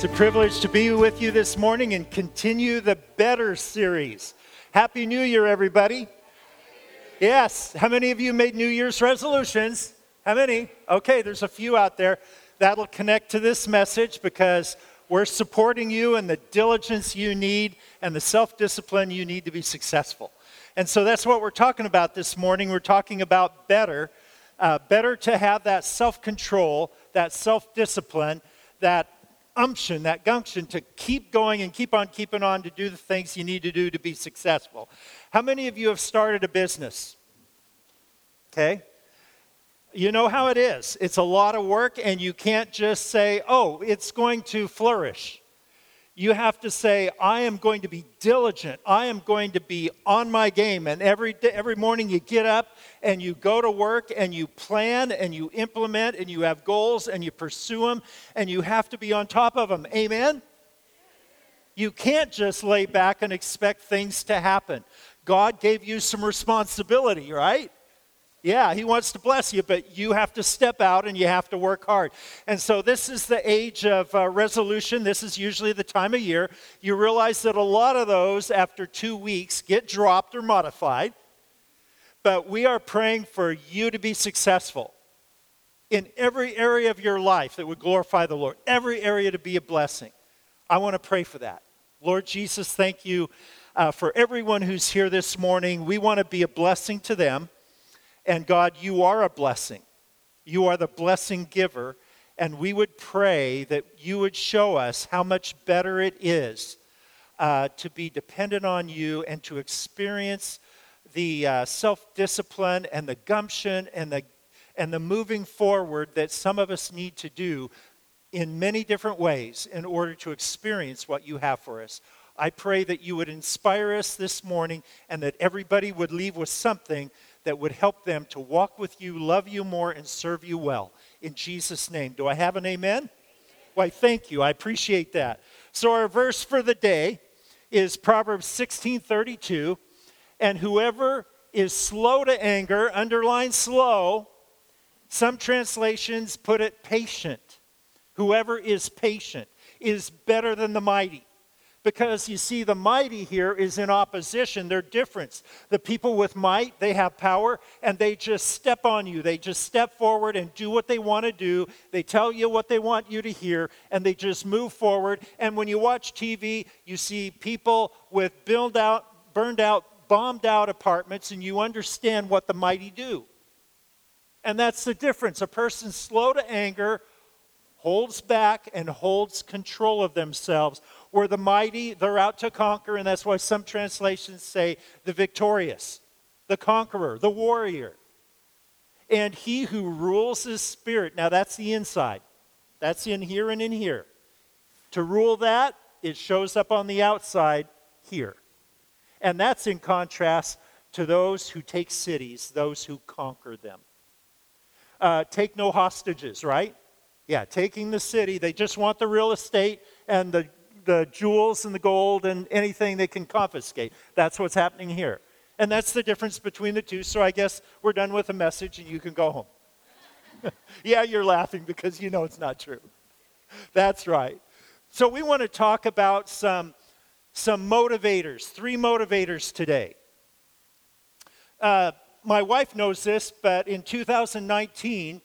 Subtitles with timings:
[0.00, 4.32] It's a privilege to be with you this morning and continue the Better series.
[4.70, 6.08] Happy New Year, everybody.
[7.20, 7.74] Yes.
[7.74, 9.92] How many of you made New Year's resolutions?
[10.24, 10.70] How many?
[10.88, 12.18] Okay, there's a few out there.
[12.58, 14.78] That'll connect to this message because
[15.10, 19.50] we're supporting you and the diligence you need and the self discipline you need to
[19.50, 20.32] be successful.
[20.76, 22.70] And so that's what we're talking about this morning.
[22.70, 24.10] We're talking about better.
[24.58, 28.40] Uh, better to have that self control, that self discipline,
[28.80, 29.19] that
[29.56, 33.36] umption, that gumption to keep going and keep on keeping on to do the things
[33.36, 34.88] you need to do to be successful.
[35.30, 37.16] How many of you have started a business?
[38.52, 38.82] Okay?
[39.92, 40.96] You know how it is.
[41.00, 45.39] It's a lot of work, and you can't just say, oh, it's going to flourish
[46.14, 48.80] you have to say, I am going to be diligent.
[48.84, 50.86] I am going to be on my game.
[50.86, 54.46] And every, day, every morning you get up and you go to work and you
[54.46, 58.02] plan and you implement and you have goals and you pursue them
[58.34, 59.86] and you have to be on top of them.
[59.94, 60.42] Amen?
[61.74, 64.84] You can't just lay back and expect things to happen.
[65.24, 67.70] God gave you some responsibility, right?
[68.42, 71.50] Yeah, he wants to bless you, but you have to step out and you have
[71.50, 72.10] to work hard.
[72.46, 75.02] And so, this is the age of uh, resolution.
[75.02, 76.50] This is usually the time of year.
[76.80, 81.12] You realize that a lot of those, after two weeks, get dropped or modified.
[82.22, 84.94] But we are praying for you to be successful
[85.90, 89.56] in every area of your life that would glorify the Lord, every area to be
[89.56, 90.12] a blessing.
[90.68, 91.62] I want to pray for that.
[92.00, 93.28] Lord Jesus, thank you
[93.76, 95.84] uh, for everyone who's here this morning.
[95.84, 97.50] We want to be a blessing to them.
[98.26, 99.82] And God, you are a blessing.
[100.44, 101.96] You are the blessing giver.
[102.38, 106.78] And we would pray that you would show us how much better it is
[107.38, 110.60] uh, to be dependent on you and to experience
[111.12, 114.22] the uh, self discipline and the gumption and the,
[114.76, 117.70] and the moving forward that some of us need to do
[118.32, 122.00] in many different ways in order to experience what you have for us.
[122.36, 126.48] I pray that you would inspire us this morning and that everybody would leave with
[126.48, 127.10] something
[127.44, 130.92] that would help them to walk with you, love you more, and serve you well.
[131.22, 132.14] In Jesus' name.
[132.16, 133.08] Do I have an amen?
[133.74, 134.42] Why, thank you.
[134.42, 135.40] I appreciate that.
[135.72, 137.20] So, our verse for the day
[137.70, 139.78] is Proverbs 16 32.
[140.38, 144.28] And whoever is slow to anger, underline slow.
[145.08, 147.60] Some translations put it patient.
[148.14, 149.48] Whoever is patient
[149.80, 151.26] is better than the mighty.
[151.82, 154.68] Because you see, the mighty here is in opposition.
[154.68, 155.42] They're different.
[155.70, 159.22] The people with might, they have power, and they just step on you.
[159.22, 161.66] They just step forward and do what they want to do.
[161.90, 165.20] They tell you what they want you to hear, and they just move forward.
[165.38, 170.68] And when you watch TV, you see people with build out, burned out, bombed out
[170.68, 173.24] apartments, and you understand what the mighty do.
[174.44, 175.40] And that's the difference.
[175.40, 177.00] A person slow to anger
[177.80, 183.06] holds back and holds control of themselves where the mighty, they're out to conquer, and
[183.06, 186.00] that's why some translations say the victorious,
[186.46, 187.96] the conqueror, the warrior.
[189.08, 191.16] And he who rules his spirit.
[191.16, 192.20] Now that's the inside.
[192.78, 194.06] That's in here and in here.
[194.92, 197.66] To rule that, it shows up on the outside
[198.08, 198.36] here.
[199.20, 200.58] And that's in contrast
[200.92, 203.80] to those who take cities, those who conquer them.
[205.00, 206.74] Uh, take no hostages, right?
[207.26, 208.38] Yeah, taking the city.
[208.38, 210.48] They just want the real estate and the
[210.84, 213.92] the jewels and the gold and anything they can confiscate.
[214.14, 215.20] That's what's happening here.
[215.58, 217.02] And that's the difference between the two.
[217.02, 219.46] So I guess we're done with the message and you can go home.
[220.84, 222.80] yeah, you're laughing because you know it's not true.
[223.72, 224.40] That's right.
[224.88, 226.74] So we want to talk about some,
[227.32, 229.94] some motivators, three motivators today.
[231.60, 231.92] Uh,
[232.24, 235.20] my wife knows this, but in 2019,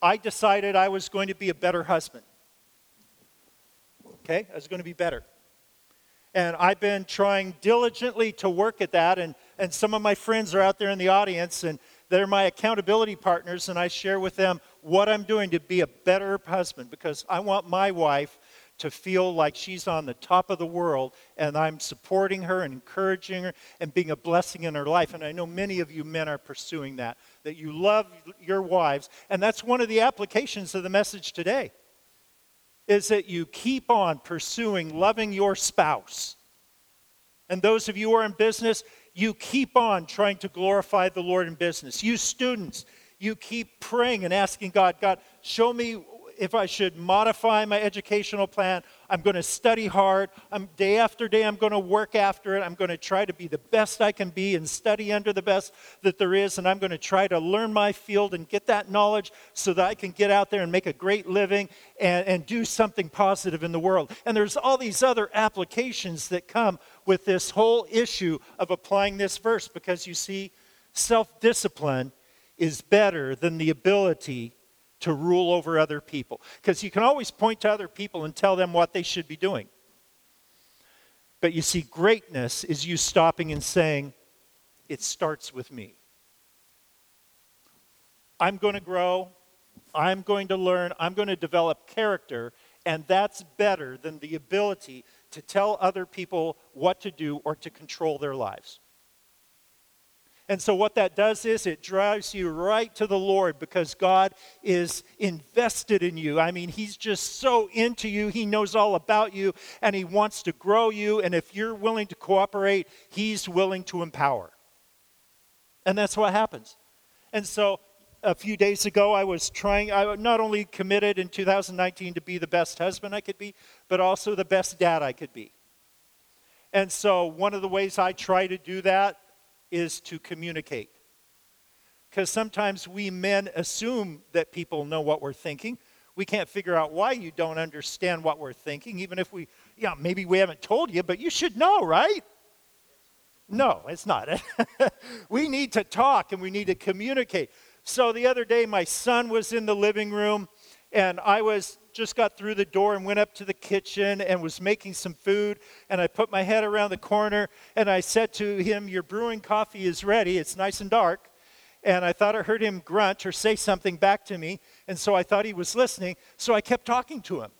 [0.00, 2.24] I decided I was going to be a better husband
[4.28, 4.46] okay?
[4.50, 5.24] I was going to be better.
[6.34, 9.18] And I've been trying diligently to work at that.
[9.18, 11.78] And, and some of my friends are out there in the audience, and
[12.10, 13.68] they're my accountability partners.
[13.68, 17.40] And I share with them what I'm doing to be a better husband because I
[17.40, 18.38] want my wife
[18.78, 22.72] to feel like she's on the top of the world and I'm supporting her and
[22.72, 25.14] encouraging her and being a blessing in her life.
[25.14, 28.06] And I know many of you men are pursuing that, that you love
[28.40, 29.10] your wives.
[29.30, 31.72] And that's one of the applications of the message today
[32.88, 36.36] is that you keep on pursuing loving your spouse.
[37.48, 38.82] And those of you who are in business,
[39.14, 42.02] you keep on trying to glorify the Lord in business.
[42.02, 42.86] You students,
[43.18, 46.02] you keep praying and asking God, God, show me
[46.38, 50.30] if I should modify my educational plan, I'm going to study hard.
[50.52, 52.62] I'm, day after day, I'm going to work after it.
[52.62, 55.42] I'm going to try to be the best I can be and study under the
[55.42, 56.58] best that there is.
[56.58, 59.84] And I'm going to try to learn my field and get that knowledge so that
[59.84, 61.68] I can get out there and make a great living
[62.00, 64.12] and, and do something positive in the world.
[64.24, 69.38] And there's all these other applications that come with this whole issue of applying this
[69.38, 70.52] verse because you see,
[70.92, 72.12] self discipline
[72.56, 74.52] is better than the ability
[75.00, 76.40] to rule over other people.
[76.60, 79.36] Because you can always point to other people and tell them what they should be
[79.36, 79.68] doing.
[81.40, 84.12] But you see, greatness is you stopping and saying,
[84.88, 85.94] it starts with me.
[88.40, 89.28] I'm going to grow.
[89.94, 90.92] I'm going to learn.
[90.98, 92.52] I'm going to develop character.
[92.86, 97.70] And that's better than the ability to tell other people what to do or to
[97.70, 98.80] control their lives.
[100.50, 104.32] And so, what that does is it drives you right to the Lord because God
[104.62, 106.40] is invested in you.
[106.40, 108.28] I mean, He's just so into you.
[108.28, 109.52] He knows all about you
[109.82, 111.20] and He wants to grow you.
[111.20, 114.50] And if you're willing to cooperate, He's willing to empower.
[115.84, 116.78] And that's what happens.
[117.30, 117.80] And so,
[118.22, 122.38] a few days ago, I was trying, I not only committed in 2019 to be
[122.38, 123.54] the best husband I could be,
[123.86, 125.52] but also the best dad I could be.
[126.72, 129.18] And so, one of the ways I try to do that
[129.70, 130.90] is to communicate.
[132.10, 135.78] Because sometimes we men assume that people know what we're thinking.
[136.16, 139.94] We can't figure out why you don't understand what we're thinking, even if we, yeah,
[139.98, 142.24] maybe we haven't told you, but you should know, right?
[143.48, 144.28] No, it's not.
[145.30, 147.50] we need to talk and we need to communicate.
[147.82, 150.48] So the other day, my son was in the living room,
[150.92, 154.40] and I was just got through the door and went up to the kitchen and
[154.40, 155.58] was making some food.
[155.90, 159.40] And I put my head around the corner and I said to him, Your brewing
[159.40, 160.38] coffee is ready.
[160.38, 161.28] It's nice and dark.
[161.82, 164.60] And I thought I heard him grunt or say something back to me.
[164.86, 166.14] And so I thought he was listening.
[166.36, 167.50] So I kept talking to him.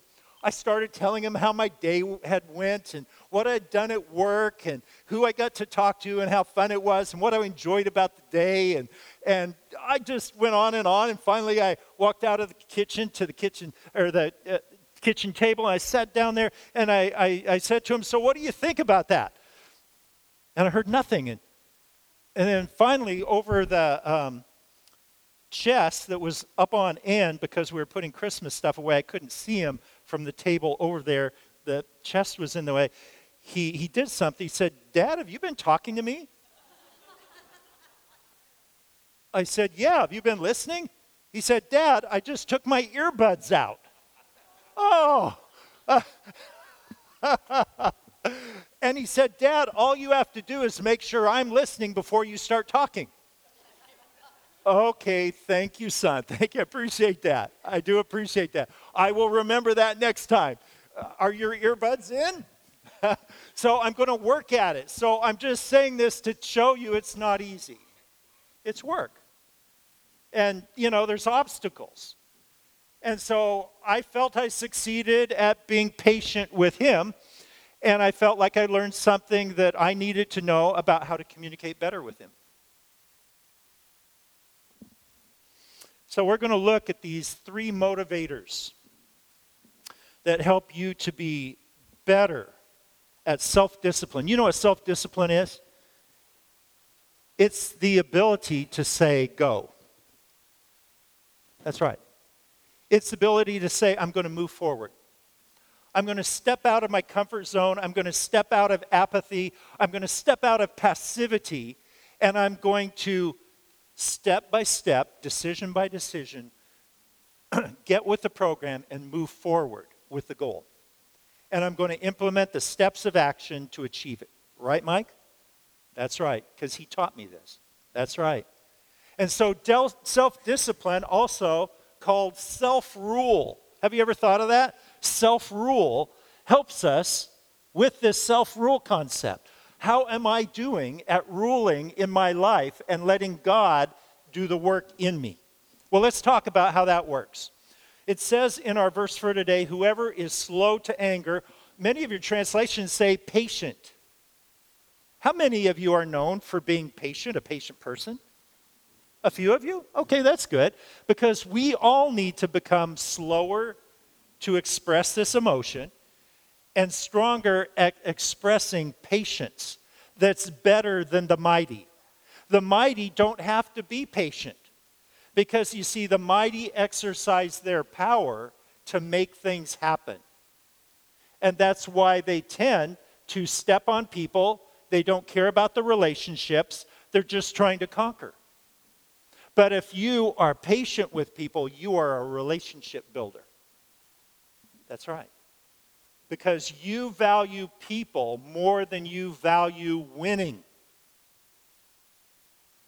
[0.43, 4.67] I started telling him how my day had went and what I'd done at work
[4.67, 7.44] and who I got to talk to and how fun it was and what I
[7.44, 8.76] enjoyed about the day.
[8.76, 8.88] And,
[9.26, 11.11] and I just went on and on.
[11.11, 14.58] And finally, I walked out of the kitchen to the kitchen or the uh,
[15.00, 15.67] kitchen table.
[15.67, 18.43] And I sat down there and I, I, I said to him, So, what do
[18.43, 19.37] you think about that?
[20.55, 21.29] And I heard nothing.
[21.29, 21.40] And,
[22.37, 24.44] and then finally, over the um,
[25.50, 29.32] chest that was up on end because we were putting Christmas stuff away, I couldn't
[29.32, 31.32] see him from the table over there.
[31.64, 32.88] The chest was in the way.
[33.40, 34.44] He, he did something.
[34.44, 36.28] He said, Dad, have you been talking to me?
[39.32, 40.88] I said, Yeah, have you been listening?
[41.32, 43.81] He said, Dad, I just took my earbuds out.
[44.76, 45.37] Oh.
[48.82, 52.25] and he said, Dad, all you have to do is make sure I'm listening before
[52.25, 53.08] you start talking.
[54.66, 56.22] Okay, thank you, son.
[56.26, 56.60] Thank you.
[56.60, 57.52] I appreciate that.
[57.64, 58.69] I do appreciate that.
[58.94, 60.58] I will remember that next time.
[60.96, 62.44] Uh, are your earbuds in?
[63.55, 64.90] so I'm going to work at it.
[64.90, 67.78] So I'm just saying this to show you it's not easy.
[68.64, 69.12] It's work.
[70.32, 72.16] And, you know, there's obstacles.
[73.00, 77.14] And so I felt I succeeded at being patient with him.
[77.81, 81.25] And I felt like I learned something that I needed to know about how to
[81.25, 82.31] communicate better with him.
[86.08, 88.72] So, we're going to look at these three motivators
[90.25, 91.58] that help you to be
[92.06, 92.49] better
[93.26, 94.26] at self discipline.
[94.26, 95.60] You know what self discipline is?
[97.37, 99.70] It's the ability to say, go.
[101.62, 101.99] That's right.
[102.90, 104.90] It's the ability to say, I'm going to move forward.
[105.94, 107.78] I'm going to step out of my comfort zone.
[107.78, 109.52] I'm going to step out of apathy.
[109.78, 111.76] I'm going to step out of passivity.
[112.21, 113.37] And I'm going to
[113.99, 116.52] step by step, decision by decision,
[117.85, 120.67] get with the program and move forward with the goal.
[121.50, 124.31] And I'm going to implement the steps of action to achieve it.
[124.57, 125.09] Right, Mike?
[125.95, 127.59] That's right, because he taught me this.
[127.93, 128.47] That's right.
[129.19, 129.55] And so,
[130.05, 133.59] self discipline, also called self rule.
[133.83, 134.76] Have you ever thought of that?
[135.00, 136.12] Self rule
[136.45, 137.31] helps us
[137.73, 139.49] with this self rule concept.
[139.78, 143.90] How am I doing at ruling in my life and letting God
[144.32, 145.38] do the work in me?
[145.90, 147.52] Well, let's talk about how that works.
[148.06, 151.44] It says in our verse for today, whoever is slow to anger,
[151.78, 153.94] many of your translations say patient.
[155.20, 158.18] How many of you are known for being patient, a patient person?
[159.25, 159.85] A few of you?
[159.94, 160.75] Okay, that's good.
[161.06, 163.76] Because we all need to become slower
[164.40, 165.90] to express this emotion
[166.76, 169.78] and stronger at expressing patience
[170.16, 171.88] that's better than the mighty.
[172.48, 174.56] The mighty don't have to be patient
[175.34, 178.52] because you see, the mighty exercise their power
[178.87, 180.18] to make things happen.
[181.40, 182.96] And that's why they tend
[183.28, 184.62] to step on people.
[184.90, 188.34] They don't care about the relationships, they're just trying to conquer.
[189.54, 193.44] But if you are patient with people, you are a relationship builder.
[194.88, 195.30] That's right.
[196.28, 200.62] Because you value people more than you value winning.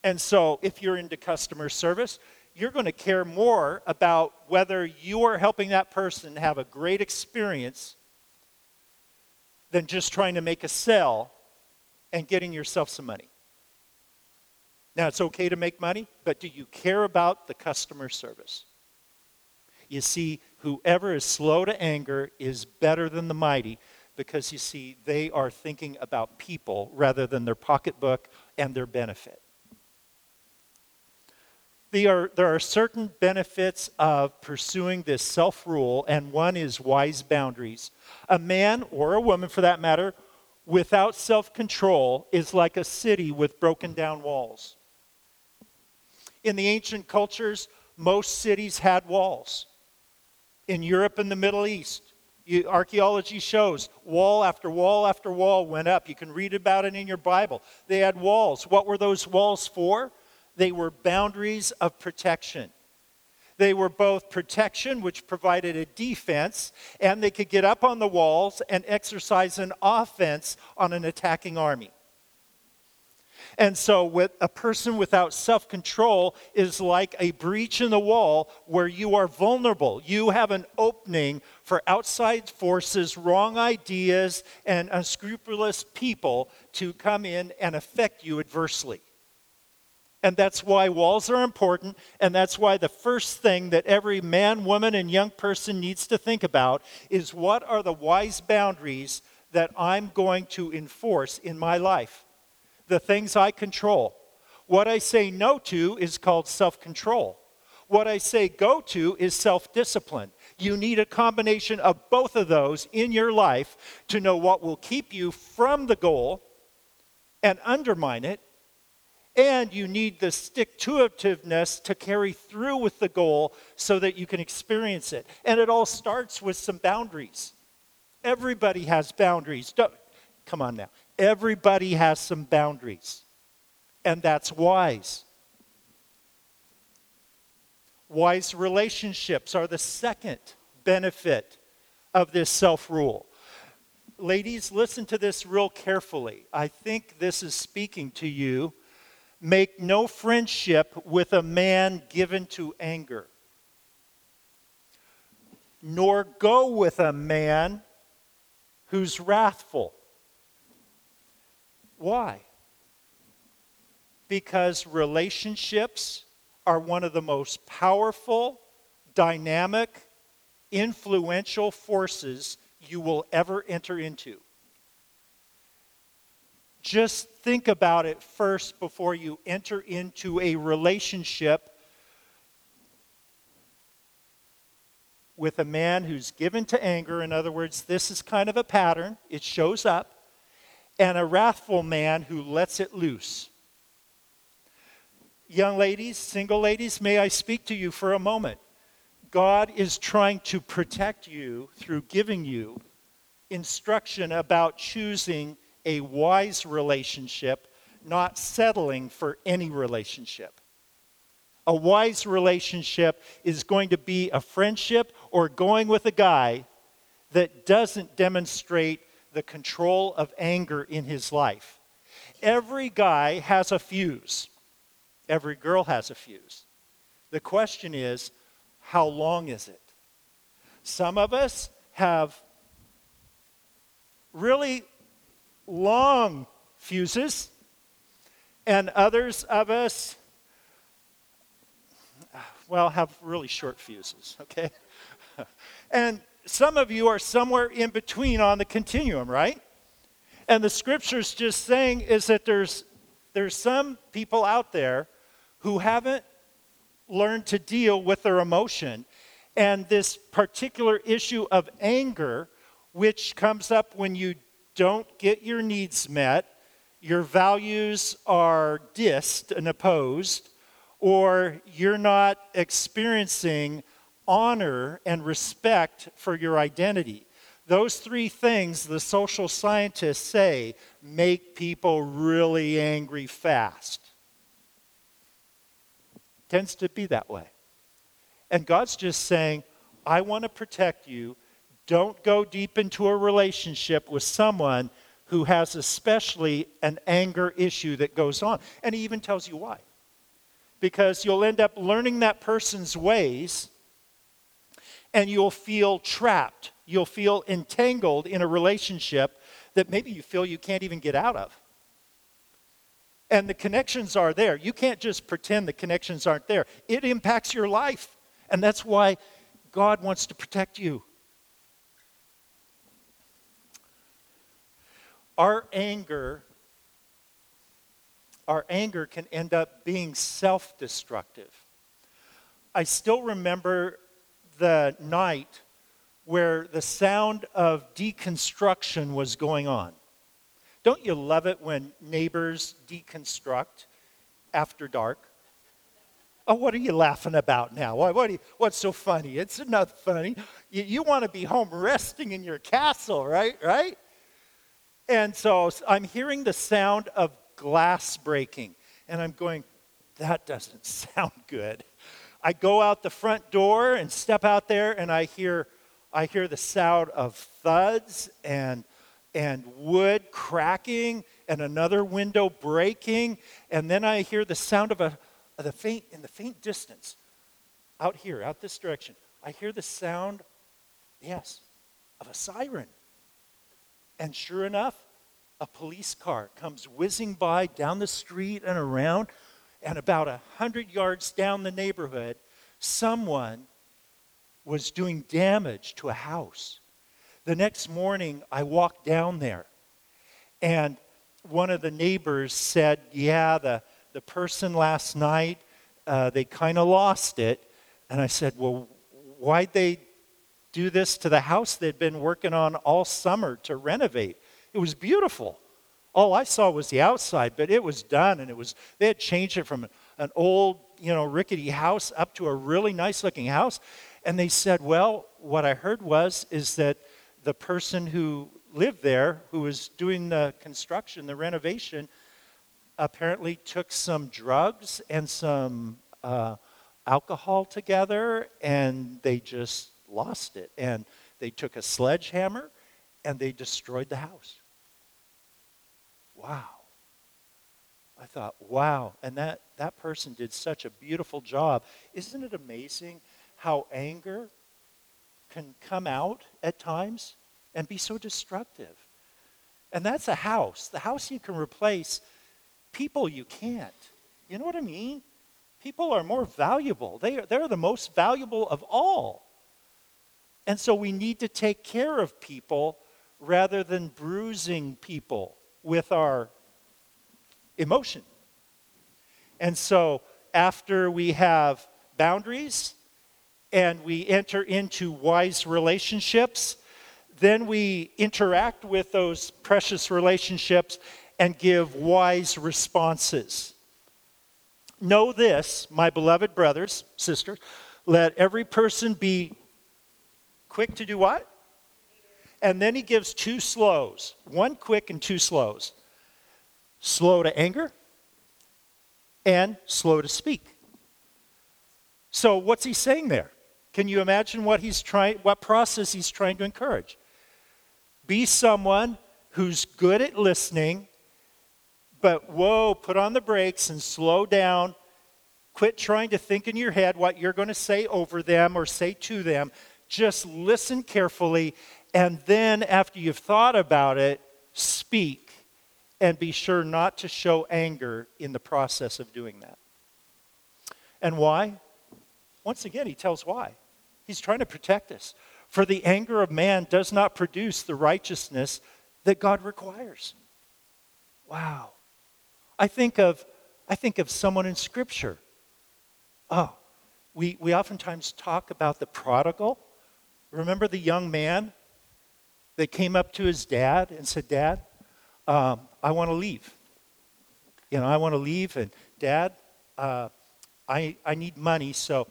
[0.03, 2.19] And so, if you're into customer service,
[2.55, 7.01] you're going to care more about whether you are helping that person have a great
[7.01, 7.97] experience
[9.71, 11.31] than just trying to make a sale
[12.13, 13.29] and getting yourself some money.
[14.97, 18.65] Now, it's okay to make money, but do you care about the customer service?
[19.89, 23.79] You see, whoever is slow to anger is better than the mighty
[24.17, 29.41] because you see, they are thinking about people rather than their pocketbook and their benefit.
[31.91, 37.23] There are, there are certain benefits of pursuing this self rule, and one is wise
[37.23, 37.91] boundaries.
[38.29, 40.15] A man, or a woman for that matter,
[40.67, 44.77] without self control is like a city with broken down walls.
[46.45, 49.67] In the ancient cultures, most cities had walls.
[50.71, 52.13] In Europe and the Middle East,
[52.65, 56.09] archaeology shows wall after wall after wall went up.
[56.09, 57.61] You can read about it in your Bible.
[57.89, 58.69] They had walls.
[58.69, 60.13] What were those walls for?
[60.55, 62.71] They were boundaries of protection.
[63.57, 68.07] They were both protection, which provided a defense, and they could get up on the
[68.07, 71.91] walls and exercise an offense on an attacking army.
[73.59, 78.51] And so, with a person without self control is like a breach in the wall
[78.67, 80.03] where you are vulnerable.
[80.05, 87.53] You have an opening for outside forces, wrong ideas, and unscrupulous people to come in
[87.61, 89.01] and affect you adversely.
[90.23, 91.97] And that's why walls are important.
[92.21, 96.19] And that's why the first thing that every man, woman, and young person needs to
[96.19, 101.79] think about is what are the wise boundaries that I'm going to enforce in my
[101.79, 102.25] life?
[102.91, 104.17] The things I control.
[104.67, 107.39] What I say no to is called self control.
[107.87, 110.33] What I say go to is self discipline.
[110.59, 114.77] You need a combination of both of those in your life to know what will
[114.77, 116.43] keep you from the goal
[117.43, 118.41] and undermine it
[119.37, 124.19] and you need the stick to itiveness to carry through with the goal so that
[124.19, 125.27] you can experience it.
[125.45, 127.53] And it all starts with some boundaries.
[128.25, 129.73] Everybody has boundaries.
[129.73, 129.95] Don't,
[130.45, 130.89] come on now.
[131.21, 133.23] Everybody has some boundaries.
[134.05, 135.25] And that's wise.
[138.09, 140.41] Wise relationships are the second
[140.83, 141.59] benefit
[142.13, 143.27] of this self rule.
[144.19, 146.47] Ladies, listen to this real carefully.
[146.53, 148.73] I think this is speaking to you
[149.41, 153.27] Make no friendship with a man given to anger,
[155.81, 157.83] nor go with a man
[158.87, 159.95] who's wrathful.
[162.01, 162.41] Why?
[164.27, 166.25] Because relationships
[166.67, 168.59] are one of the most powerful,
[169.15, 170.01] dynamic,
[170.71, 174.41] influential forces you will ever enter into.
[176.81, 181.69] Just think about it first before you enter into a relationship
[185.37, 187.23] with a man who's given to anger.
[187.23, 190.20] In other words, this is kind of a pattern, it shows up,
[191.01, 193.49] and a wrathful man who lets it loose.
[195.49, 198.61] Young ladies, single ladies, may I speak to you for a moment?
[199.31, 202.79] God is trying to protect you through giving you
[203.49, 207.67] instruction about choosing a wise relationship,
[208.05, 210.61] not settling for any relationship.
[211.67, 216.67] A wise relationship is going to be a friendship or going with a guy
[217.33, 219.01] that doesn't demonstrate
[219.33, 221.81] the control of anger in his life.
[222.43, 224.49] Every guy has a fuse,
[225.29, 226.65] every girl has a fuse.
[227.31, 228.33] The question is,
[228.81, 229.81] how long is it?
[230.83, 232.41] Some of us have
[234.33, 234.83] really
[235.67, 236.47] long
[236.77, 237.51] fuses,
[238.67, 240.17] and others of us,
[242.69, 244.71] well, have really short fuses, okay?
[245.91, 249.61] and some of you are somewhere in between on the continuum, right?
[250.49, 252.85] And the scripture's just saying is that there's,
[253.35, 255.09] there's some people out there
[255.59, 256.25] who haven't
[257.09, 259.05] learned to deal with their emotion.
[259.57, 262.49] And this particular issue of anger,
[262.93, 264.35] which comes up when you
[264.75, 266.47] don't get your needs met,
[267.01, 270.51] your values are dissed and opposed,
[270.99, 273.83] or you're not experiencing
[274.27, 277.27] honor, and respect for your identity.
[277.67, 284.01] Those three things, the social scientists say, make people really angry fast.
[286.49, 287.45] Tends to be that way.
[288.51, 289.63] And God's just saying,
[290.05, 291.37] I want to protect you.
[291.87, 294.91] Don't go deep into a relationship with someone
[295.27, 298.59] who has especially an anger issue that goes on.
[298.83, 299.79] And he even tells you why.
[300.81, 303.71] Because you'll end up learning that person's ways
[305.13, 306.73] and you'll feel trapped.
[306.87, 309.41] You'll feel entangled in a relationship
[309.75, 311.57] that maybe you feel you can't even get out of.
[313.31, 314.57] And the connections are there.
[314.57, 316.67] You can't just pretend the connections aren't there.
[316.89, 318.17] It impacts your life.
[318.51, 319.17] And that's why
[319.71, 321.05] God wants to protect you.
[325.39, 326.45] Our anger
[328.51, 331.55] our anger can end up being self-destructive.
[332.75, 334.00] I still remember
[334.61, 335.63] the night
[336.25, 339.93] where the sound of deconstruction was going on.
[340.85, 343.87] Don't you love it when neighbors deconstruct
[344.55, 345.19] after dark?
[346.47, 347.97] Oh, what are you laughing about now?
[347.97, 349.39] What, what you, what's so funny?
[349.39, 350.37] It's not funny.
[350.71, 353.57] You, you want to be home resting in your castle, right?
[353.65, 353.97] Right?
[355.09, 358.75] And so I'm hearing the sound of glass breaking,
[359.09, 359.65] and I'm going,
[360.19, 361.85] that doesn't sound good.
[362.43, 365.67] I go out the front door and step out there, and I hear,
[366.13, 368.85] I hear the sound of thuds and
[369.35, 373.39] and wood cracking and another window breaking.
[373.71, 375.19] And then i hear the sound of a
[375.59, 377.17] of the faint in the faint distance
[378.01, 380.43] out here out this direction i hear the sound
[381.21, 381.61] yes
[382.21, 382.89] of a siren.
[384.19, 384.97] And sure enough
[385.61, 389.29] a police car comes whizzing by down the street and around
[389.83, 392.37] and about a hundred yards down the neighborhood
[392.79, 393.65] someone
[394.65, 396.81] was doing damage to a house
[397.51, 399.67] the next morning, I walked down there,
[400.61, 400.99] and
[401.49, 403.83] one of the neighbors said, Yeah, the,
[404.13, 405.59] the person last night,
[406.07, 407.69] uh, they kind of lost it.
[408.11, 408.89] And I said, Well,
[409.39, 410.01] why'd they
[410.73, 414.37] do this to the house they'd been working on all summer to renovate?
[414.75, 415.59] It was beautiful.
[416.13, 419.19] All I saw was the outside, but it was done, and it was they had
[419.19, 419.87] changed it from
[420.19, 423.79] an old, you know, rickety house up to a really nice looking house.
[424.25, 426.99] And they said, Well, what I heard was is that
[427.45, 432.09] the person who lived there, who was doing the construction, the renovation,
[432.99, 436.57] apparently took some drugs and some uh,
[437.07, 440.71] alcohol together, and they just lost it.
[440.77, 441.07] And
[441.39, 442.71] they took a sledgehammer
[443.25, 444.60] and they destroyed the house.
[446.43, 446.65] Wow.
[448.21, 449.15] I thought, wow.
[449.23, 451.85] And that, that person did such a beautiful job.
[452.13, 453.21] Isn't it amazing
[453.57, 454.51] how anger
[455.51, 457.37] can come out at times
[457.75, 459.07] and be so destructive.
[459.93, 460.89] And that's a house.
[460.89, 462.21] The house you can replace,
[462.93, 463.93] people you can't.
[464.49, 465.23] You know what I mean?
[465.83, 469.47] People are more valuable, they are, they're the most valuable of all.
[470.67, 472.99] And so we need to take care of people
[473.41, 476.51] rather than bruising people with our
[477.79, 478.23] emotion.
[479.59, 482.95] And so after we have boundaries,
[483.73, 486.77] and we enter into wise relationships,
[487.39, 490.99] then we interact with those precious relationships
[491.39, 493.75] and give wise responses.
[495.01, 497.59] Know this, my beloved brothers, sisters,
[498.07, 499.55] let every person be
[500.69, 501.50] quick to do what?
[502.63, 505.93] And then he gives two slows one quick and two slows
[507.03, 507.91] slow to anger
[509.47, 510.65] and slow to speak.
[512.31, 513.51] So, what's he saying there?
[513.93, 517.19] Can you imagine what he's trying, what process he's trying to encourage?
[518.27, 519.19] Be someone
[519.51, 521.09] who's good at listening,
[522.21, 524.95] but whoa, put on the brakes and slow down.
[525.73, 528.87] Quit trying to think in your head what you're going to say over them or
[528.87, 529.73] say to them.
[530.09, 531.75] Just listen carefully,
[532.13, 534.41] and then after you've thought about it,
[534.73, 535.53] speak.
[536.23, 539.79] And be sure not to show anger in the process of doing that.
[541.23, 541.81] And why?
[542.63, 543.75] Once again, he tells why.
[544.27, 545.35] He's trying to protect us.
[545.69, 548.83] For the anger of man does not produce the righteousness
[549.25, 550.35] that God requires.
[551.49, 551.93] Wow.
[552.79, 553.45] I think of,
[553.89, 555.39] I think of someone in Scripture.
[556.51, 556.75] Oh,
[557.33, 559.79] we, we oftentimes talk about the prodigal.
[560.51, 561.73] Remember the young man
[562.81, 564.81] that came up to his dad and said, Dad,
[565.47, 566.75] um, I want to leave.
[567.91, 569.53] You know, I want to leave, and Dad,
[569.99, 570.31] uh,
[570.89, 572.27] I, I need money, so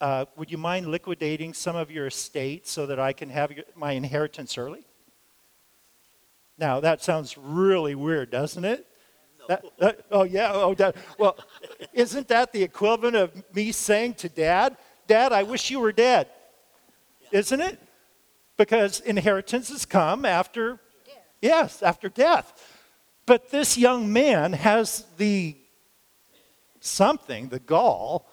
[0.00, 3.64] uh, would you mind liquidating some of your estate so that I can have your,
[3.76, 4.84] my inheritance early?
[6.58, 8.88] Now, that sounds really weird, doesn't it?
[9.38, 9.46] No.
[9.46, 10.50] That, that, oh, yeah.
[10.52, 11.38] Oh, that, well,
[11.92, 16.26] isn't that the equivalent of me saying to dad, Dad, I wish you were dead?
[17.30, 17.78] Isn't it?
[18.56, 20.80] Because inheritances come after,
[21.42, 22.52] yes, after death.
[23.26, 25.56] But this young man has the
[26.80, 28.30] something, the gall,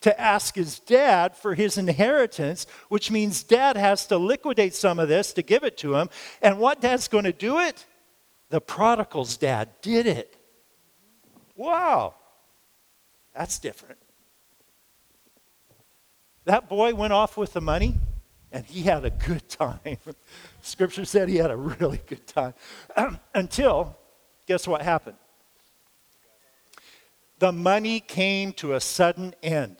[0.00, 5.08] to ask his dad for his inheritance, which means dad has to liquidate some of
[5.08, 6.08] this to give it to him.
[6.40, 7.84] And what dad's going to do it?
[8.50, 10.36] The prodigal's dad did it.
[11.56, 12.14] Wow.
[13.34, 13.98] That's different.
[16.44, 17.96] That boy went off with the money
[18.56, 19.98] and he had a good time.
[20.62, 22.54] Scripture said he had a really good time.
[23.34, 23.94] Until,
[24.46, 25.18] guess what happened?
[27.38, 29.76] The money came to a sudden end.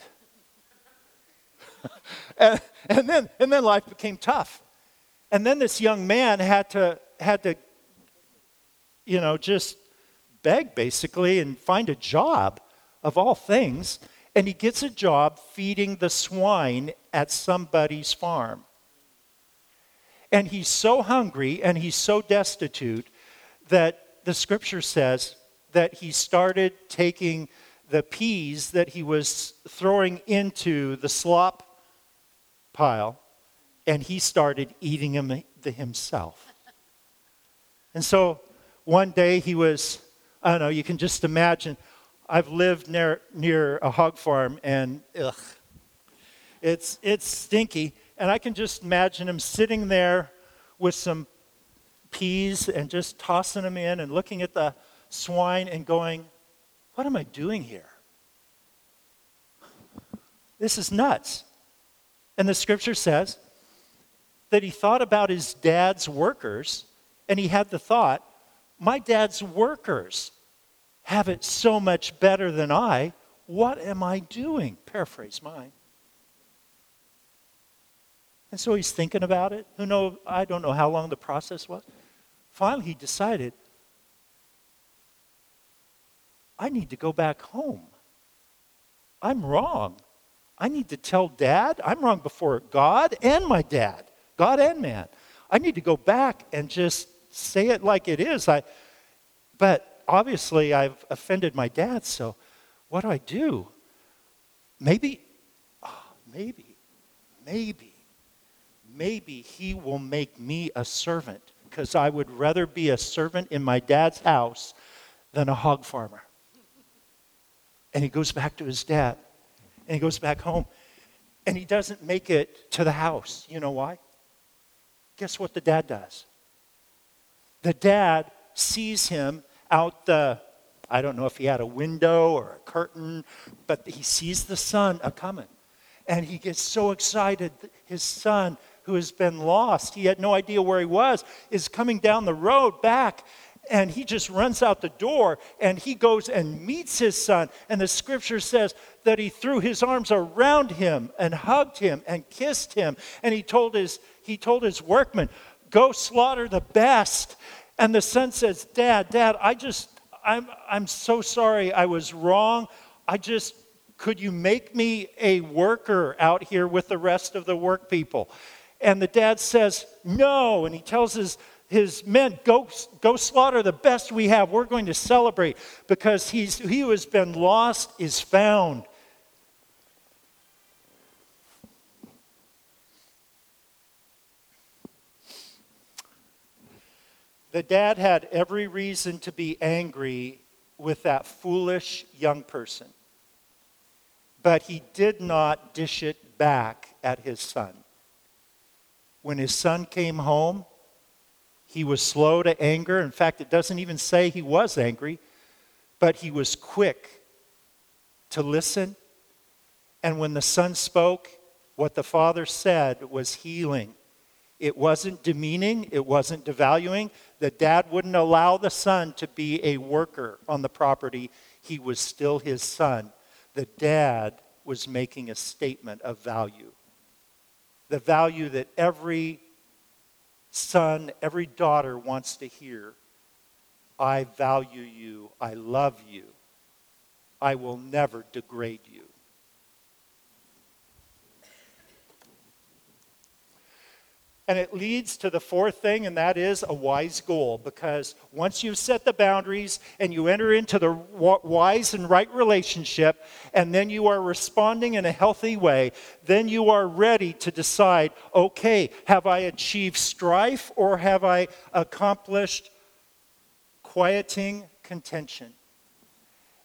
[2.36, 2.60] and,
[2.90, 4.62] and, then, and then life became tough.
[5.32, 7.54] And then this young man had to, had to,
[9.06, 9.78] you know, just
[10.42, 12.60] beg basically and find a job
[13.02, 14.00] of all things.
[14.34, 18.65] And he gets a job feeding the swine at somebody's farm.
[20.32, 23.06] And he's so hungry and he's so destitute
[23.68, 25.36] that the scripture says
[25.72, 27.48] that he started taking
[27.90, 31.78] the peas that he was throwing into the slop
[32.72, 33.20] pile
[33.86, 36.52] and he started eating them himself.
[37.94, 38.40] And so
[38.84, 40.00] one day he was,
[40.42, 41.76] I don't know, you can just imagine.
[42.28, 45.34] I've lived near, near a hog farm and ugh,
[46.60, 47.94] it's, it's stinky.
[48.18, 50.30] And I can just imagine him sitting there
[50.78, 51.26] with some
[52.10, 54.74] peas and just tossing them in and looking at the
[55.10, 56.26] swine and going,
[56.94, 57.88] What am I doing here?
[60.58, 61.44] This is nuts.
[62.38, 63.38] And the scripture says
[64.50, 66.86] that he thought about his dad's workers
[67.28, 68.22] and he had the thought,
[68.78, 70.32] My dad's workers
[71.02, 73.12] have it so much better than I.
[73.46, 74.76] What am I doing?
[74.86, 75.72] Paraphrase mine.
[78.56, 79.66] And so he's thinking about it.
[79.76, 80.18] Who know?
[80.26, 81.82] I don't know how long the process was.
[82.52, 83.52] Finally, he decided,
[86.58, 87.82] I need to go back home.
[89.20, 89.96] I'm wrong.
[90.56, 95.06] I need to tell dad I'm wrong before God and my dad, God and man.
[95.50, 98.48] I need to go back and just say it like it is.
[98.48, 98.62] I,
[99.58, 102.36] but obviously, I've offended my dad, so
[102.88, 103.68] what do I do?
[104.80, 105.20] Maybe,
[105.82, 106.78] oh, maybe,
[107.44, 107.95] maybe,
[108.96, 113.62] maybe he will make me a servant because I would rather be a servant in
[113.62, 114.74] my dad's house
[115.32, 116.22] than a hog farmer.
[117.92, 119.18] And he goes back to his dad
[119.86, 120.66] and he goes back home
[121.46, 123.46] and he doesn't make it to the house.
[123.48, 123.98] You know why?
[125.16, 126.24] Guess what the dad does?
[127.62, 130.40] The dad sees him out the,
[130.90, 133.24] I don't know if he had a window or a curtain,
[133.66, 135.48] but he sees the son a coming.
[136.06, 137.52] And he gets so excited.
[137.86, 138.56] His son,
[138.86, 142.34] who has been lost, he had no idea where he was, is coming down the
[142.34, 143.24] road back
[143.68, 147.48] and he just runs out the door and he goes and meets his son.
[147.68, 152.28] And the scripture says that he threw his arms around him and hugged him and
[152.30, 152.96] kissed him.
[153.22, 155.28] And he told his, he told his workmen,
[155.70, 157.36] Go slaughter the best.
[157.78, 159.90] And the son says, Dad, Dad, I just,
[160.24, 161.72] I'm, I'm so sorry.
[161.72, 162.68] I was wrong.
[163.08, 163.54] I just,
[163.96, 168.30] could you make me a worker out here with the rest of the work people?
[168.80, 170.66] And the dad says, No.
[170.66, 172.68] And he tells his his men, go,
[173.00, 174.50] go slaughter the best we have.
[174.50, 175.56] We're going to celebrate
[175.88, 178.84] because he's, he who has been lost is found.
[187.50, 190.40] The dad had every reason to be angry
[190.78, 192.88] with that foolish young person,
[194.42, 197.72] but he did not dish it back at his son.
[199.26, 200.64] When his son came home,
[201.64, 203.00] he was slow to anger.
[203.00, 205.18] In fact, it doesn't even say he was angry,
[205.98, 207.24] but he was quick
[208.30, 208.94] to listen.
[210.00, 211.28] And when the son spoke,
[211.74, 213.94] what the father said was healing.
[214.60, 217.10] It wasn't demeaning, it wasn't devaluing.
[217.40, 221.98] The dad wouldn't allow the son to be a worker on the property, he was
[221.98, 223.12] still his son.
[223.54, 226.75] The dad was making a statement of value.
[227.88, 229.40] The value that every
[230.50, 232.94] son, every daughter wants to hear.
[233.98, 236.24] I value you, I love you,
[237.40, 239.05] I will never degrade you.
[244.48, 247.58] And it leads to the fourth thing, and that is a wise goal.
[247.58, 253.24] Because once you've set the boundaries and you enter into the wise and right relationship,
[253.54, 255.90] and then you are responding in a healthy way,
[256.24, 262.70] then you are ready to decide okay, have I achieved strife or have I accomplished
[263.82, 265.54] quieting contention?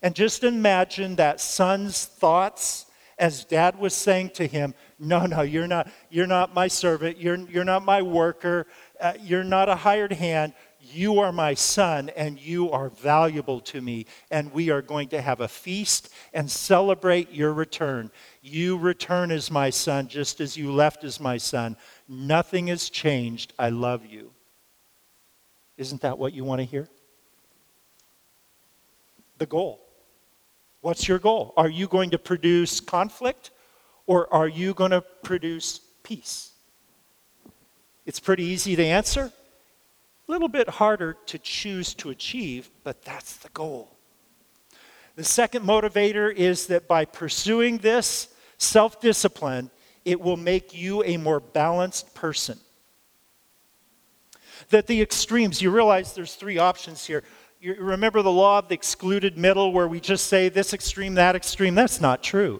[0.03, 2.85] And just imagine that son's thoughts
[3.17, 7.17] as dad was saying to him, No, no, you're not, you're not my servant.
[7.17, 8.67] You're, you're not my worker.
[8.99, 10.53] Uh, you're not a hired hand.
[10.79, 14.07] You are my son, and you are valuable to me.
[14.31, 18.11] And we are going to have a feast and celebrate your return.
[18.41, 21.77] You return as my son, just as you left as my son.
[22.07, 23.53] Nothing has changed.
[23.59, 24.31] I love you.
[25.77, 26.87] Isn't that what you want to hear?
[29.37, 29.90] The goal.
[30.81, 31.53] What's your goal?
[31.57, 33.51] Are you going to produce conflict
[34.07, 36.51] or are you going to produce peace?
[38.05, 39.31] It's pretty easy to answer.
[40.27, 43.95] A little bit harder to choose to achieve, but that's the goal.
[45.15, 49.69] The second motivator is that by pursuing this self discipline,
[50.03, 52.57] it will make you a more balanced person.
[54.69, 57.23] That the extremes, you realize there's three options here
[57.61, 61.35] you remember the law of the excluded middle where we just say this extreme, that
[61.35, 61.75] extreme?
[61.75, 62.59] That's not true.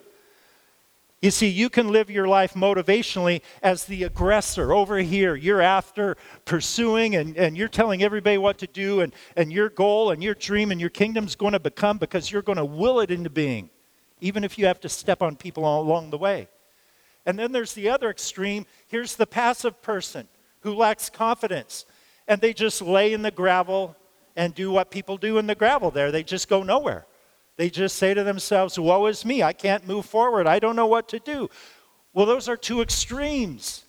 [1.24, 5.36] You see, you can live your life motivationally as the aggressor over here.
[5.36, 10.12] You're after pursuing and, and you're telling everybody what to do, and, and your goal
[10.12, 13.10] and your dream and your kingdom's going to become because you're going to will it
[13.10, 13.72] into being,
[14.20, 16.48] even if you have to step on people along the way.
[17.26, 18.68] And then there's the other extreme.
[18.88, 20.28] Here's the passive person
[20.62, 21.86] who lacks confidence,
[22.28, 23.96] and they just lay in the gravel
[24.36, 26.12] and do what people do in the gravel there.
[26.12, 27.06] They just go nowhere.
[27.58, 30.88] They just say to themselves, Woe is me, I can't move forward, I don't know
[30.88, 31.50] what to do.
[32.14, 33.84] Well, those are two extremes.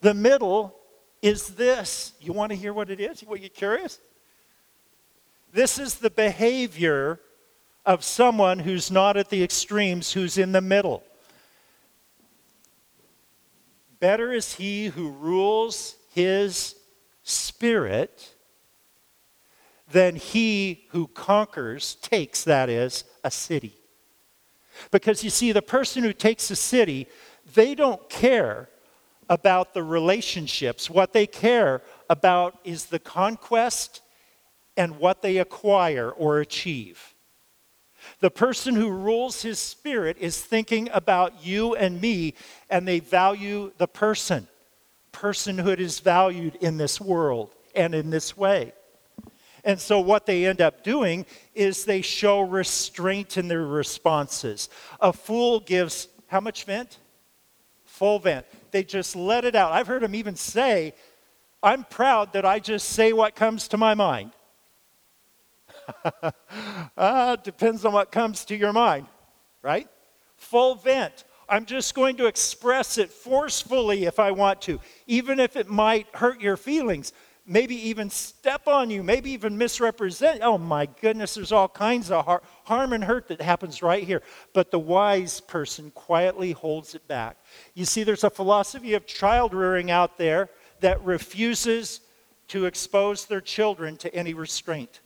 [0.00, 0.78] The middle
[1.22, 2.12] is this.
[2.20, 3.22] You want to hear what it is?
[3.28, 4.00] Are you curious?
[5.52, 7.20] This is the behavior
[7.84, 11.02] of someone who's not at the extremes, who's in the middle.
[14.00, 16.74] Better is he who rules his
[17.22, 18.34] spirit
[19.90, 23.76] than he who conquers, takes, that is, a city.
[24.90, 27.06] Because you see, the person who takes a city,
[27.54, 28.68] they don't care
[29.28, 30.90] about the relationships.
[30.90, 34.02] What they care about is the conquest
[34.76, 37.14] and what they acquire or achieve.
[38.20, 42.34] The person who rules his spirit is thinking about you and me,
[42.70, 44.46] and they value the person.
[45.12, 48.72] Personhood is valued in this world and in this way.
[49.66, 54.70] And so, what they end up doing is they show restraint in their responses.
[55.00, 56.98] A fool gives how much vent?
[57.84, 58.46] Full vent.
[58.70, 59.72] They just let it out.
[59.72, 60.94] I've heard them even say,
[61.64, 64.30] I'm proud that I just say what comes to my mind.
[66.96, 69.08] uh, depends on what comes to your mind,
[69.62, 69.88] right?
[70.36, 71.24] Full vent.
[71.48, 76.06] I'm just going to express it forcefully if I want to, even if it might
[76.14, 77.12] hurt your feelings
[77.46, 80.40] maybe even step on you, maybe even misrepresent.
[80.42, 84.22] Oh my goodness, there's all kinds of har- harm and hurt that happens right here.
[84.52, 87.36] But the wise person quietly holds it back.
[87.74, 92.00] You see, there's a philosophy of child rearing out there that refuses
[92.48, 95.00] to expose their children to any restraint.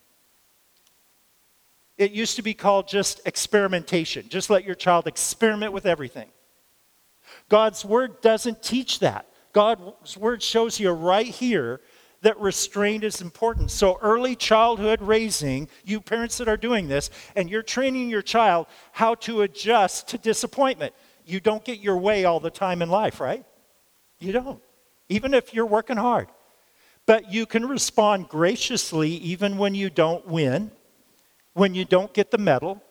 [1.98, 4.29] It used to be called just experimentation.
[4.31, 6.29] Just let your child experiment with everything.
[7.50, 9.26] God's word doesn't teach that.
[9.53, 11.81] God's word shows you right here
[12.22, 13.70] that restraint is important.
[13.70, 18.66] So, early childhood raising, you parents that are doing this, and you're training your child
[18.92, 20.94] how to adjust to disappointment.
[21.24, 23.44] You don't get your way all the time in life, right?
[24.18, 24.61] You don't,
[25.09, 26.28] even if you're working hard.
[27.06, 30.70] But you can respond graciously even when you don't win,
[31.54, 32.83] when you don't get the medal,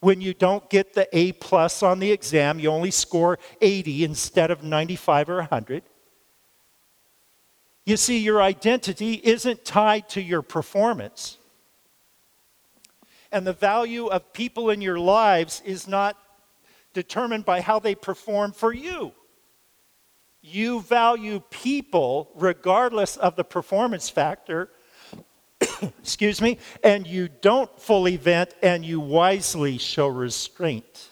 [0.00, 4.50] when you don't get the A plus on the exam, you only score 80 instead
[4.50, 5.82] of 95 or 100
[7.86, 11.36] you see, your identity isn't tied to your performance.
[13.30, 16.16] And the value of people in your lives is not
[16.94, 19.12] determined by how they perform for you.
[20.40, 24.70] You value people regardless of the performance factor,
[25.98, 31.10] excuse me, and you don't fully vent and you wisely show restraint.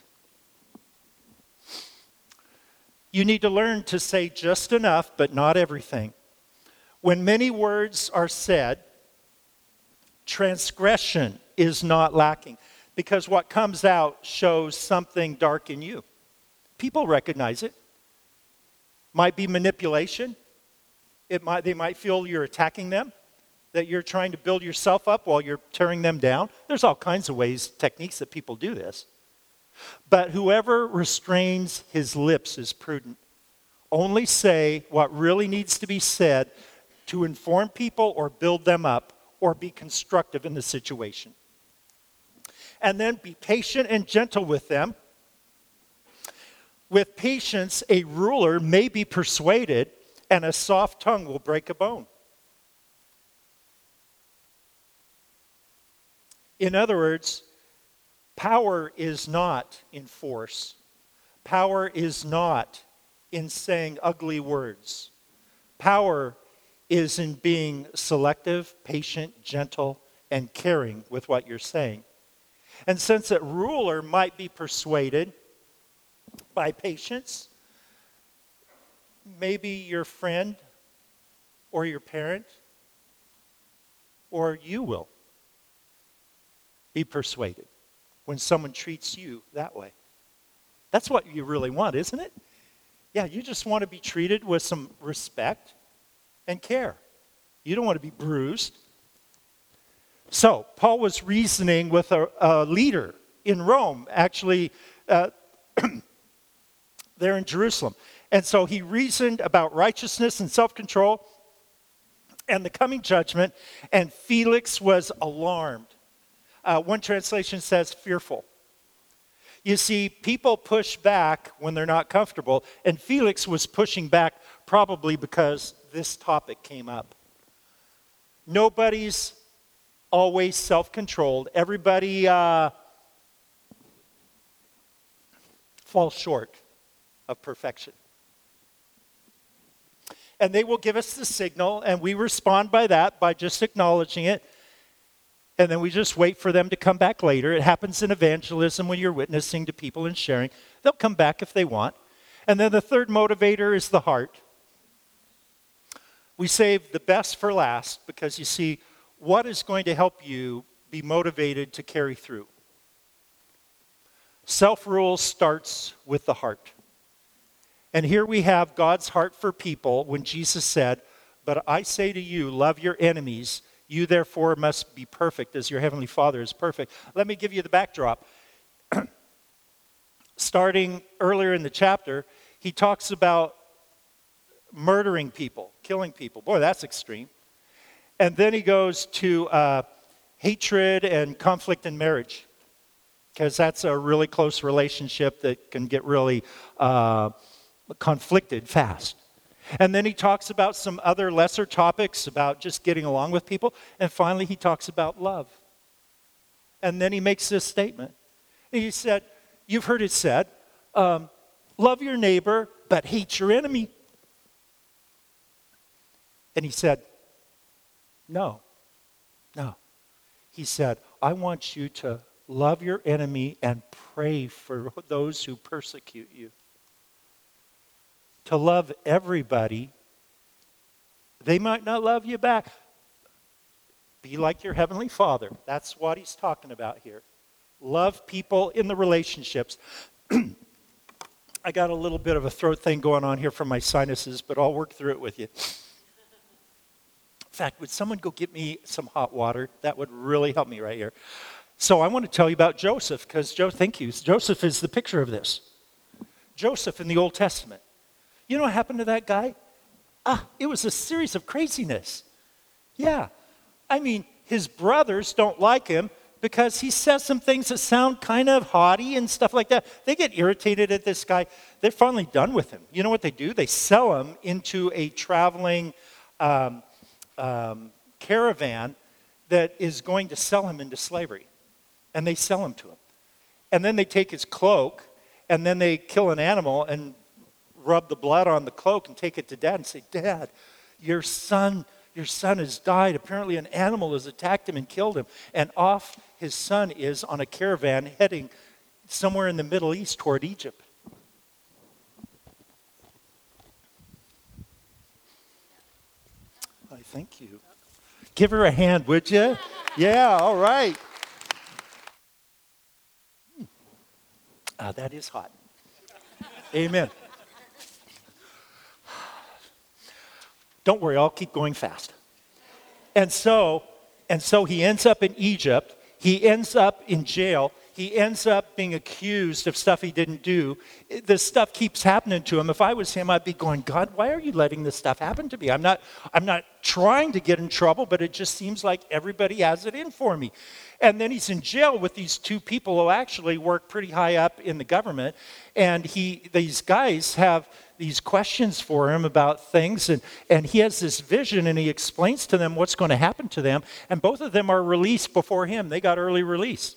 [3.11, 6.14] You need to learn to say just enough, but not everything.
[7.02, 8.78] When many words are said,
[10.24, 12.58] transgression is not lacking
[12.94, 16.04] because what comes out shows something dark in you.
[16.78, 17.74] People recognize it.
[19.12, 20.36] Might be manipulation.
[21.28, 23.12] It might, they might feel you're attacking them,
[23.72, 26.50] that you're trying to build yourself up while you're tearing them down.
[26.68, 29.06] There's all kinds of ways, techniques that people do this.
[30.08, 33.16] But whoever restrains his lips is prudent.
[33.90, 36.50] Only say what really needs to be said
[37.06, 41.34] to inform people or build them up or be constructive in the situation.
[42.80, 44.94] And then be patient and gentle with them.
[46.88, 49.90] With patience, a ruler may be persuaded,
[50.30, 52.06] and a soft tongue will break a bone.
[56.58, 57.42] In other words,
[58.36, 60.76] power is not in force,
[61.42, 62.80] power is not
[63.32, 65.10] in saying ugly words.
[65.78, 66.36] Power
[66.92, 69.98] is in being selective, patient, gentle,
[70.31, 72.05] and caring with what you're saying.
[72.87, 75.33] And since a ruler might be persuaded
[76.52, 77.48] by patience,
[79.40, 80.55] maybe your friend
[81.70, 82.44] or your parent
[84.31, 85.09] or you will
[86.92, 87.68] be persuaded
[88.26, 89.94] when someone treats you that way.
[90.90, 92.35] That's what you really want, isn't it?
[93.14, 95.72] Yeah, you just want to be treated with some respect
[96.46, 96.96] and care.
[97.64, 98.76] You don't want to be bruised.
[100.31, 104.72] So, Paul was reasoning with a, a leader in Rome, actually,
[105.09, 105.31] uh,
[107.18, 107.94] there in Jerusalem.
[108.31, 111.26] And so he reasoned about righteousness and self control
[112.48, 113.55] and the coming judgment,
[113.92, 115.87] and Felix was alarmed.
[116.64, 118.44] Uh, one translation says fearful.
[119.64, 124.35] You see, people push back when they're not comfortable, and Felix was pushing back
[124.66, 127.14] probably because this topic came up.
[128.46, 129.35] Nobody's
[130.11, 132.70] always self controlled, everybody uh,
[135.85, 136.55] falls short
[137.28, 137.92] of perfection.
[140.40, 144.24] And they will give us the signal, and we respond by that, by just acknowledging
[144.24, 144.42] it
[145.59, 147.52] and then we just wait for them to come back later.
[147.52, 150.50] It happens in evangelism when you're witnessing to people and sharing.
[150.83, 151.94] They'll come back if they want.
[152.48, 154.40] And then the third motivator is the heart.
[156.37, 158.81] We save the best for last because you see,
[159.18, 162.49] what is going to help you be motivated to carry through?
[164.45, 166.73] Self rule starts with the heart.
[167.92, 171.03] And here we have God's heart for people when Jesus said,
[171.45, 175.81] But I say to you, love your enemies you therefore must be perfect as your
[175.81, 176.90] heavenly Father is perfect.
[177.14, 178.27] Let me give you the backdrop.
[180.37, 182.25] Starting earlier in the chapter,
[182.59, 183.55] he talks about
[184.72, 186.42] murdering people, killing people.
[186.42, 187.28] Boy, that's extreme.
[188.18, 189.82] And then he goes to uh,
[190.37, 192.46] hatred and conflict in marriage,
[193.32, 196.42] because that's a really close relationship that can get really
[196.78, 197.30] uh,
[197.98, 199.16] conflicted fast.
[199.78, 203.74] And then he talks about some other lesser topics about just getting along with people.
[204.00, 205.48] And finally, he talks about love.
[206.82, 208.12] And then he makes this statement.
[208.70, 209.22] He said,
[209.66, 210.48] You've heard it said,
[210.94, 211.30] um,
[211.78, 213.88] love your neighbor, but hate your enemy.
[216.54, 217.02] And he said,
[218.28, 218.60] No,
[219.56, 219.76] no.
[220.50, 223.82] He said, I want you to love your enemy and
[224.14, 226.50] pray for those who persecute you
[228.44, 229.92] to love everybody.
[231.44, 232.66] They might not love you back.
[234.22, 235.50] Be like your Heavenly Father.
[235.66, 237.22] That's what he's talking about here.
[237.80, 239.78] Love people in the relationships.
[241.64, 244.40] I got a little bit of a throat thing going on here from my sinuses,
[244.40, 245.48] but I'll work through it with you.
[247.52, 249.68] In fact, would someone go get me some hot water?
[249.82, 251.12] That would really help me right here.
[251.76, 254.10] So I want to tell you about Joseph, because Joe, thank you.
[254.10, 255.60] Joseph is the picture of this.
[256.56, 257.82] Joseph in the Old Testament.
[258.48, 259.54] You know what happened to that guy?
[260.24, 262.24] Ah, it was a series of craziness.
[262.96, 263.28] Yeah.
[263.90, 266.08] I mean, his brothers don't like him
[266.40, 269.84] because he says some things that sound kind of haughty and stuff like that.
[270.06, 271.46] They get irritated at this guy.
[271.82, 272.80] They're finally done with him.
[272.92, 273.52] You know what they do?
[273.52, 275.92] They sell him into a traveling
[276.40, 276.82] um,
[277.38, 278.95] um, caravan
[279.49, 281.47] that is going to sell him into slavery.
[282.14, 282.97] And they sell him to him.
[283.70, 285.07] And then they take his cloak
[285.49, 287.14] and then they kill an animal and
[287.76, 290.51] rub the blood on the cloak and take it to dad and say, Dad,
[291.01, 293.14] your son, your son has died.
[293.14, 295.26] Apparently, an animal has attacked him and killed him.
[295.53, 298.51] And off his son is on a caravan heading
[299.09, 300.82] somewhere in the Middle East toward Egypt.
[307.12, 307.60] Thank you.
[308.34, 309.58] Give her a hand, would you?
[309.98, 310.96] Yeah, all right.
[314.78, 315.50] Ah, that is hot.
[316.74, 317.10] Amen.
[320.84, 322.14] Don't worry, I'll keep going fast.
[323.14, 323.82] And so,
[324.30, 325.94] and so he ends up in Egypt.
[326.18, 327.72] He ends up in jail.
[327.95, 330.78] He ends up being accused of stuff he didn't do.
[331.24, 332.70] This stuff keeps happening to him.
[332.70, 335.49] If I was him, I'd be going, God, why are you letting this stuff happen
[335.51, 335.70] to me?
[335.70, 336.01] I'm not,
[336.32, 339.95] I'm not trying to get in trouble, but it just seems like everybody has it
[339.95, 340.53] in for me.
[341.01, 344.59] And then he's in jail with these two people who actually work pretty high up
[344.61, 345.36] in the government.
[345.76, 347.68] And he, these guys have
[347.99, 352.47] these questions for him about things, and, and he has this vision, and he explains
[352.49, 353.82] to them what's going to happen to them.
[354.09, 355.88] And both of them are released before him.
[355.88, 356.97] They got early release.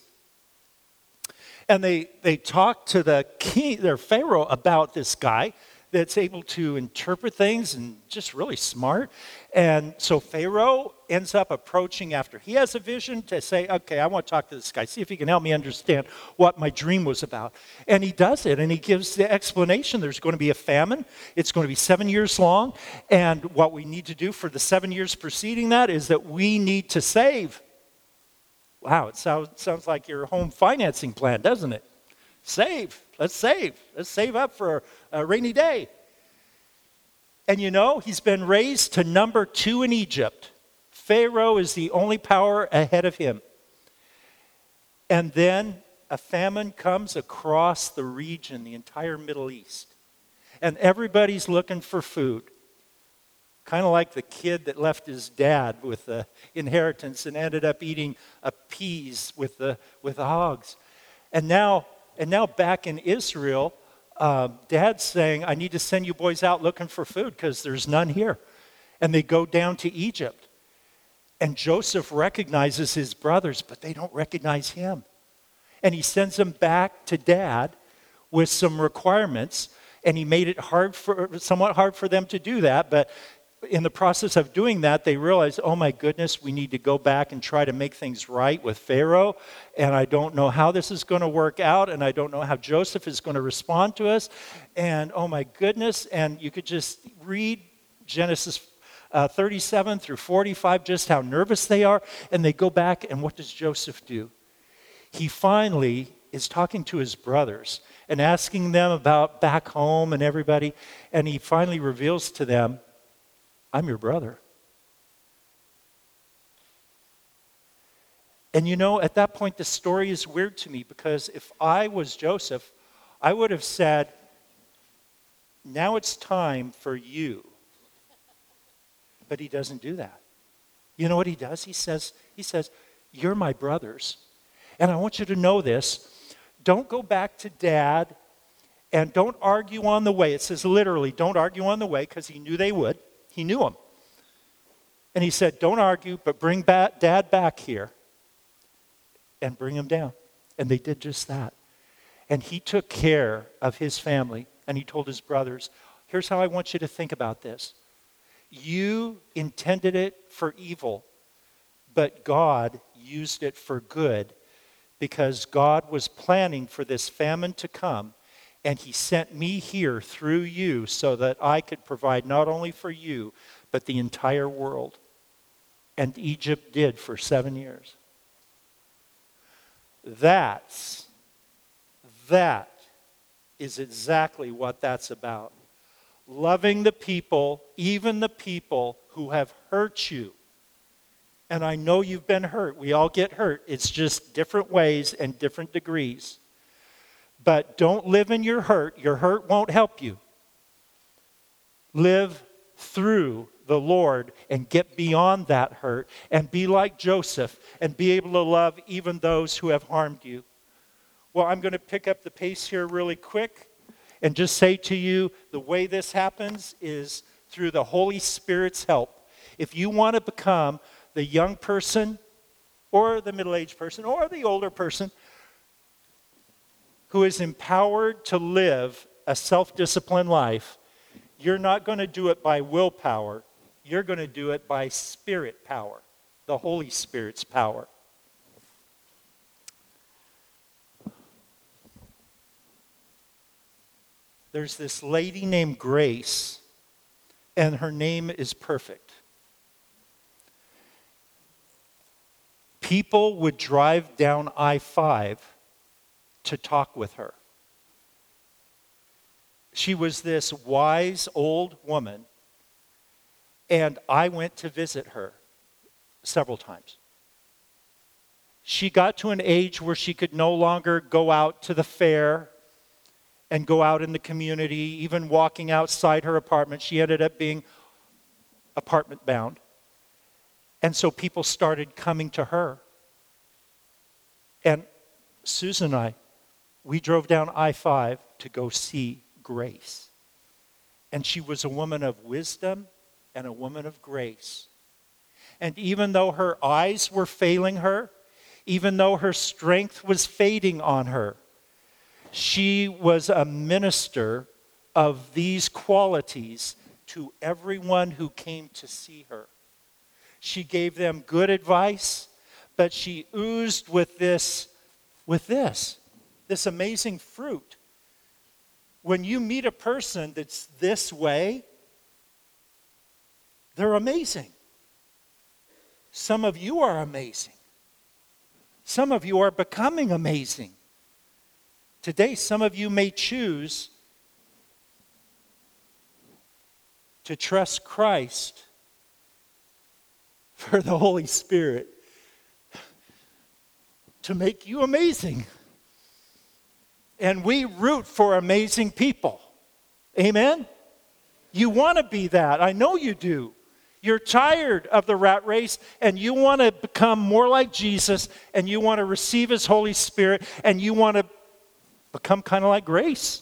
[1.68, 5.54] And they, they talk to the king, their Pharaoh, about this guy
[5.96, 9.10] that's able to interpret things and just really smart.
[9.54, 14.08] And so Pharaoh ends up approaching after he has a vision to say, okay, I
[14.08, 16.06] want to talk to this guy, see if he can help me understand
[16.36, 17.54] what my dream was about.
[17.88, 20.02] And he does it, and he gives the explanation.
[20.02, 21.06] There's going to be a famine,
[21.38, 22.74] it's going to be seven years long.
[23.10, 26.60] And what we need to do for the seven years preceding that is that we
[26.60, 27.62] need to save.
[28.86, 31.84] Wow, it sounds, sounds like your home financing plan, doesn't it?
[32.44, 33.02] Save.
[33.18, 33.74] Let's save.
[33.98, 35.90] Let's save up for a rainy day.
[37.48, 40.52] And you know, he's been raised to number two in Egypt.
[40.92, 43.42] Pharaoh is the only power ahead of him.
[45.10, 45.82] And then
[46.12, 49.96] a famine comes across the region, the entire Middle East.
[50.62, 52.44] And everybody's looking for food.
[53.66, 57.84] Kind of like the kid that left his dad with the inheritance and ended up
[57.84, 60.78] eating a peas with the, with the hogs.
[61.32, 61.86] And now
[62.18, 63.74] and now back in Israel,
[64.18, 67.88] uh, dad's saying, I need to send you boys out looking for food because there's
[67.88, 68.40] none here.
[69.02, 70.48] And they go down to Egypt.
[71.42, 75.04] And Joseph recognizes his brothers, but they don't recognize him.
[75.84, 77.76] And he sends them back to dad
[78.32, 79.70] with some requirements.
[80.06, 83.10] And he made it hard for, somewhat hard for them to do that, but
[83.66, 86.98] in the process of doing that, they realized, oh my goodness, we need to go
[86.98, 89.36] back and try to make things right with Pharaoh.
[89.78, 91.90] And I don't know how this is going to work out.
[91.90, 94.30] And I don't know how Joseph is going to respond to us.
[94.76, 96.06] And oh my goodness.
[96.08, 97.62] And you could just read
[98.06, 98.66] Genesis
[99.12, 102.02] uh, 37 through 45, just how nervous they are.
[102.32, 104.32] And they go back, and what does Joseph do?
[105.12, 110.74] He finally is talking to his brothers and asking them about back home and everybody.
[111.14, 112.80] And he finally reveals to them
[113.76, 114.40] I'm your brother.
[118.54, 121.90] And you know, at that point, the story is weird to me because if I
[121.90, 122.72] was Joseph,
[123.22, 124.14] I would have said,
[125.66, 127.46] Now it's time for you.
[129.28, 130.22] But he doesn't do that.
[130.96, 131.66] You know what he does?
[131.66, 132.72] He says, he says,
[133.12, 134.16] You're my brothers.
[134.80, 136.10] And I want you to know this.
[136.64, 138.16] Don't go back to dad
[138.94, 140.34] and don't argue on the way.
[140.34, 142.98] It says literally, don't argue on the way because he knew they would.
[143.36, 143.76] He knew him.
[145.14, 147.92] And he said, Don't argue, but bring back, dad back here
[149.42, 150.14] and bring him down.
[150.58, 151.54] And they did just that.
[152.30, 155.70] And he took care of his family and he told his brothers,
[156.08, 157.74] Here's how I want you to think about this.
[158.50, 161.04] You intended it for evil,
[161.94, 164.34] but God used it for good
[164.98, 168.14] because God was planning for this famine to come
[168.66, 172.90] and he sent me here through you so that I could provide not only for
[172.90, 173.32] you,
[173.72, 174.98] but the entire world.
[175.96, 177.94] And Egypt did for seven years.
[180.04, 181.06] That's,
[182.28, 182.72] that
[183.60, 185.54] is exactly what that's about.
[186.28, 190.34] Loving the people, even the people who have hurt you.
[191.52, 192.78] And I know you've been hurt.
[192.78, 193.62] We all get hurt.
[193.68, 196.40] It's just different ways and different degrees.
[197.46, 198.98] But don't live in your hurt.
[199.00, 200.18] Your hurt won't help you.
[201.94, 202.44] Live
[202.76, 208.34] through the Lord and get beyond that hurt and be like Joseph and be able
[208.34, 210.44] to love even those who have harmed you.
[211.34, 213.70] Well, I'm going to pick up the pace here really quick
[214.22, 219.28] and just say to you the way this happens is through the Holy Spirit's help.
[219.58, 220.80] If you want to become
[221.14, 222.18] the young person
[222.92, 225.12] or the middle aged person or the older person
[227.16, 230.78] who is empowered to live a self disciplined life,
[231.40, 233.42] you're not going to do it by willpower.
[233.86, 236.02] You're going to do it by spirit power,
[236.46, 237.88] the Holy Spirit's power.
[244.52, 246.60] There's this lady named Grace,
[247.56, 249.14] and her name is perfect.
[252.82, 255.55] People would drive down I 5
[256.46, 257.34] to talk with her.
[259.74, 262.26] She was this wise old woman,
[263.70, 265.34] And I went to visit her
[266.24, 266.98] several times.
[268.64, 272.50] She got to an age where she could no longer go out to the fair
[273.52, 276.82] and go out in the community, even walking outside her apartment.
[276.82, 277.64] She ended up being
[278.76, 279.60] apartment bound.
[280.82, 282.80] And so people started coming to her.
[284.64, 284.84] And
[285.44, 286.16] Susan and I,
[286.86, 290.10] we drove down I 5 to go see Grace.
[291.12, 292.88] And she was a woman of wisdom
[293.34, 294.68] and a woman of grace.
[295.60, 298.12] And even though her eyes were failing her,
[298.66, 301.38] even though her strength was fading on her,
[302.32, 304.48] she was a minister
[304.96, 306.76] of these qualities
[307.08, 309.48] to everyone who came to see her.
[310.40, 312.28] She gave them good advice,
[312.76, 314.68] but she oozed with this
[315.26, 315.98] with this
[316.48, 317.78] this amazing fruit.
[319.02, 321.64] When you meet a person that's this way,
[323.76, 324.52] they're amazing.
[326.12, 327.54] Some of you are amazing.
[328.84, 330.72] Some of you are becoming amazing.
[332.02, 333.90] Today, some of you may choose
[337.24, 338.64] to trust Christ
[340.54, 341.88] for the Holy Spirit
[344.22, 345.46] to make you amazing.
[347.20, 349.42] And we root for amazing people.
[350.20, 350.66] Amen?
[351.52, 352.62] You want to be that.
[352.62, 353.54] I know you do.
[354.02, 358.70] You're tired of the rat race and you want to become more like Jesus and
[358.70, 361.26] you want to receive His Holy Spirit and you want to
[362.12, 363.42] become kind of like Grace.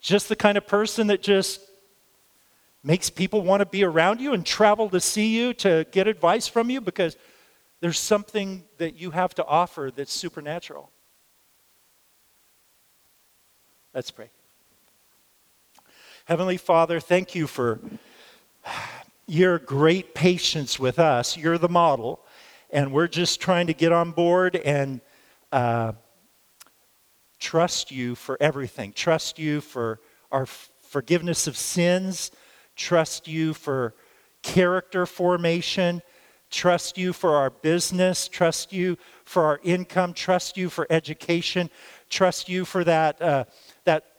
[0.00, 1.60] Just the kind of person that just
[2.82, 6.48] makes people want to be around you and travel to see you to get advice
[6.48, 7.16] from you because
[7.80, 10.90] there's something that you have to offer that's supernatural.
[13.96, 14.28] Let's pray.
[16.26, 17.80] Heavenly Father, thank you for
[19.26, 21.34] your great patience with us.
[21.34, 22.20] You're the model,
[22.70, 25.00] and we're just trying to get on board and
[25.50, 25.92] uh,
[27.38, 28.92] trust you for everything.
[28.92, 32.32] Trust you for our forgiveness of sins.
[32.76, 33.94] Trust you for
[34.42, 36.02] character formation.
[36.50, 38.28] Trust you for our business.
[38.28, 40.12] Trust you for our income.
[40.12, 41.70] Trust you for education.
[42.08, 43.44] Trust you for that, uh,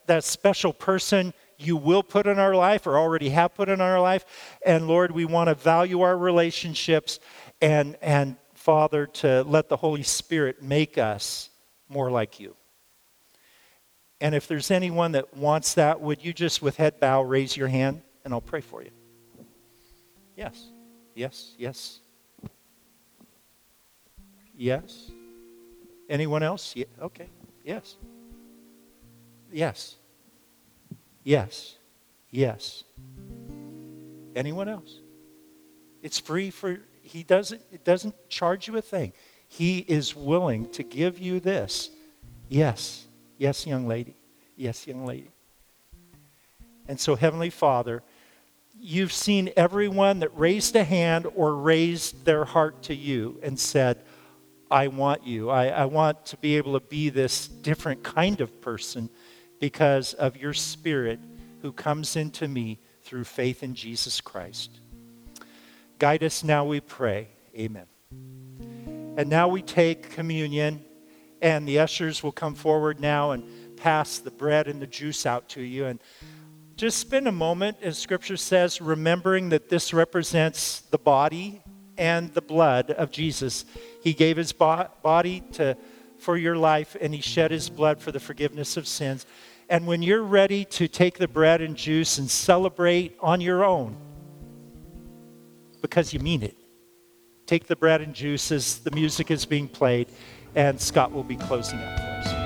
[0.08, 3.99] that special person you will put in our life or already have put in our
[3.99, 4.26] life.
[4.66, 7.20] And Lord, we want to value our relationships
[7.62, 11.49] and, and Father, to let the Holy Spirit make us
[11.89, 12.55] more like you.
[14.20, 17.68] And if there's anyone that wants that, would you just with head bow raise your
[17.68, 18.91] hand and I'll pray for you?
[20.36, 20.66] Yes,
[21.16, 21.99] yes, yes.
[24.55, 25.12] Yes.
[26.10, 26.76] Anyone else?
[26.76, 27.28] Yeah, okay.
[27.64, 27.95] Yes.
[29.58, 29.95] Yes.
[31.24, 31.78] Yes.
[32.30, 32.84] Yes.
[34.36, 34.99] Anyone else?
[36.03, 39.14] It's free for he doesn't it doesn't charge you a thing.
[39.47, 41.89] He is willing to give you this.
[42.49, 43.08] Yes.
[43.39, 44.16] Yes, young lady.
[44.55, 45.32] Yes, young lady.
[46.88, 48.03] And so heavenly Father,
[48.80, 53.97] you've seen everyone that raised a hand or raised their heart to you and said,
[54.70, 55.49] I want you.
[55.49, 59.10] I, I want to be able to be this different kind of person
[59.60, 61.20] because of your Spirit
[61.62, 64.80] who comes into me through faith in Jesus Christ.
[65.99, 67.30] Guide us now, we pray.
[67.55, 67.86] Amen.
[69.18, 70.84] And now we take communion,
[71.41, 75.49] and the ushers will come forward now and pass the bread and the juice out
[75.49, 75.86] to you.
[75.86, 75.99] And
[76.76, 81.64] just spend a moment, as Scripture says, remembering that this represents the body
[81.97, 83.66] and the blood of Jesus.
[84.03, 85.76] He gave his bo- body to
[86.18, 89.26] for your life, and He shed His blood for the forgiveness of sins.
[89.70, 93.97] And when you're ready to take the bread and juice and celebrate on your own,
[95.82, 96.55] because you mean it,
[97.45, 100.07] take the bread and juice as the music is being played,
[100.55, 102.36] and Scott will be closing up for us.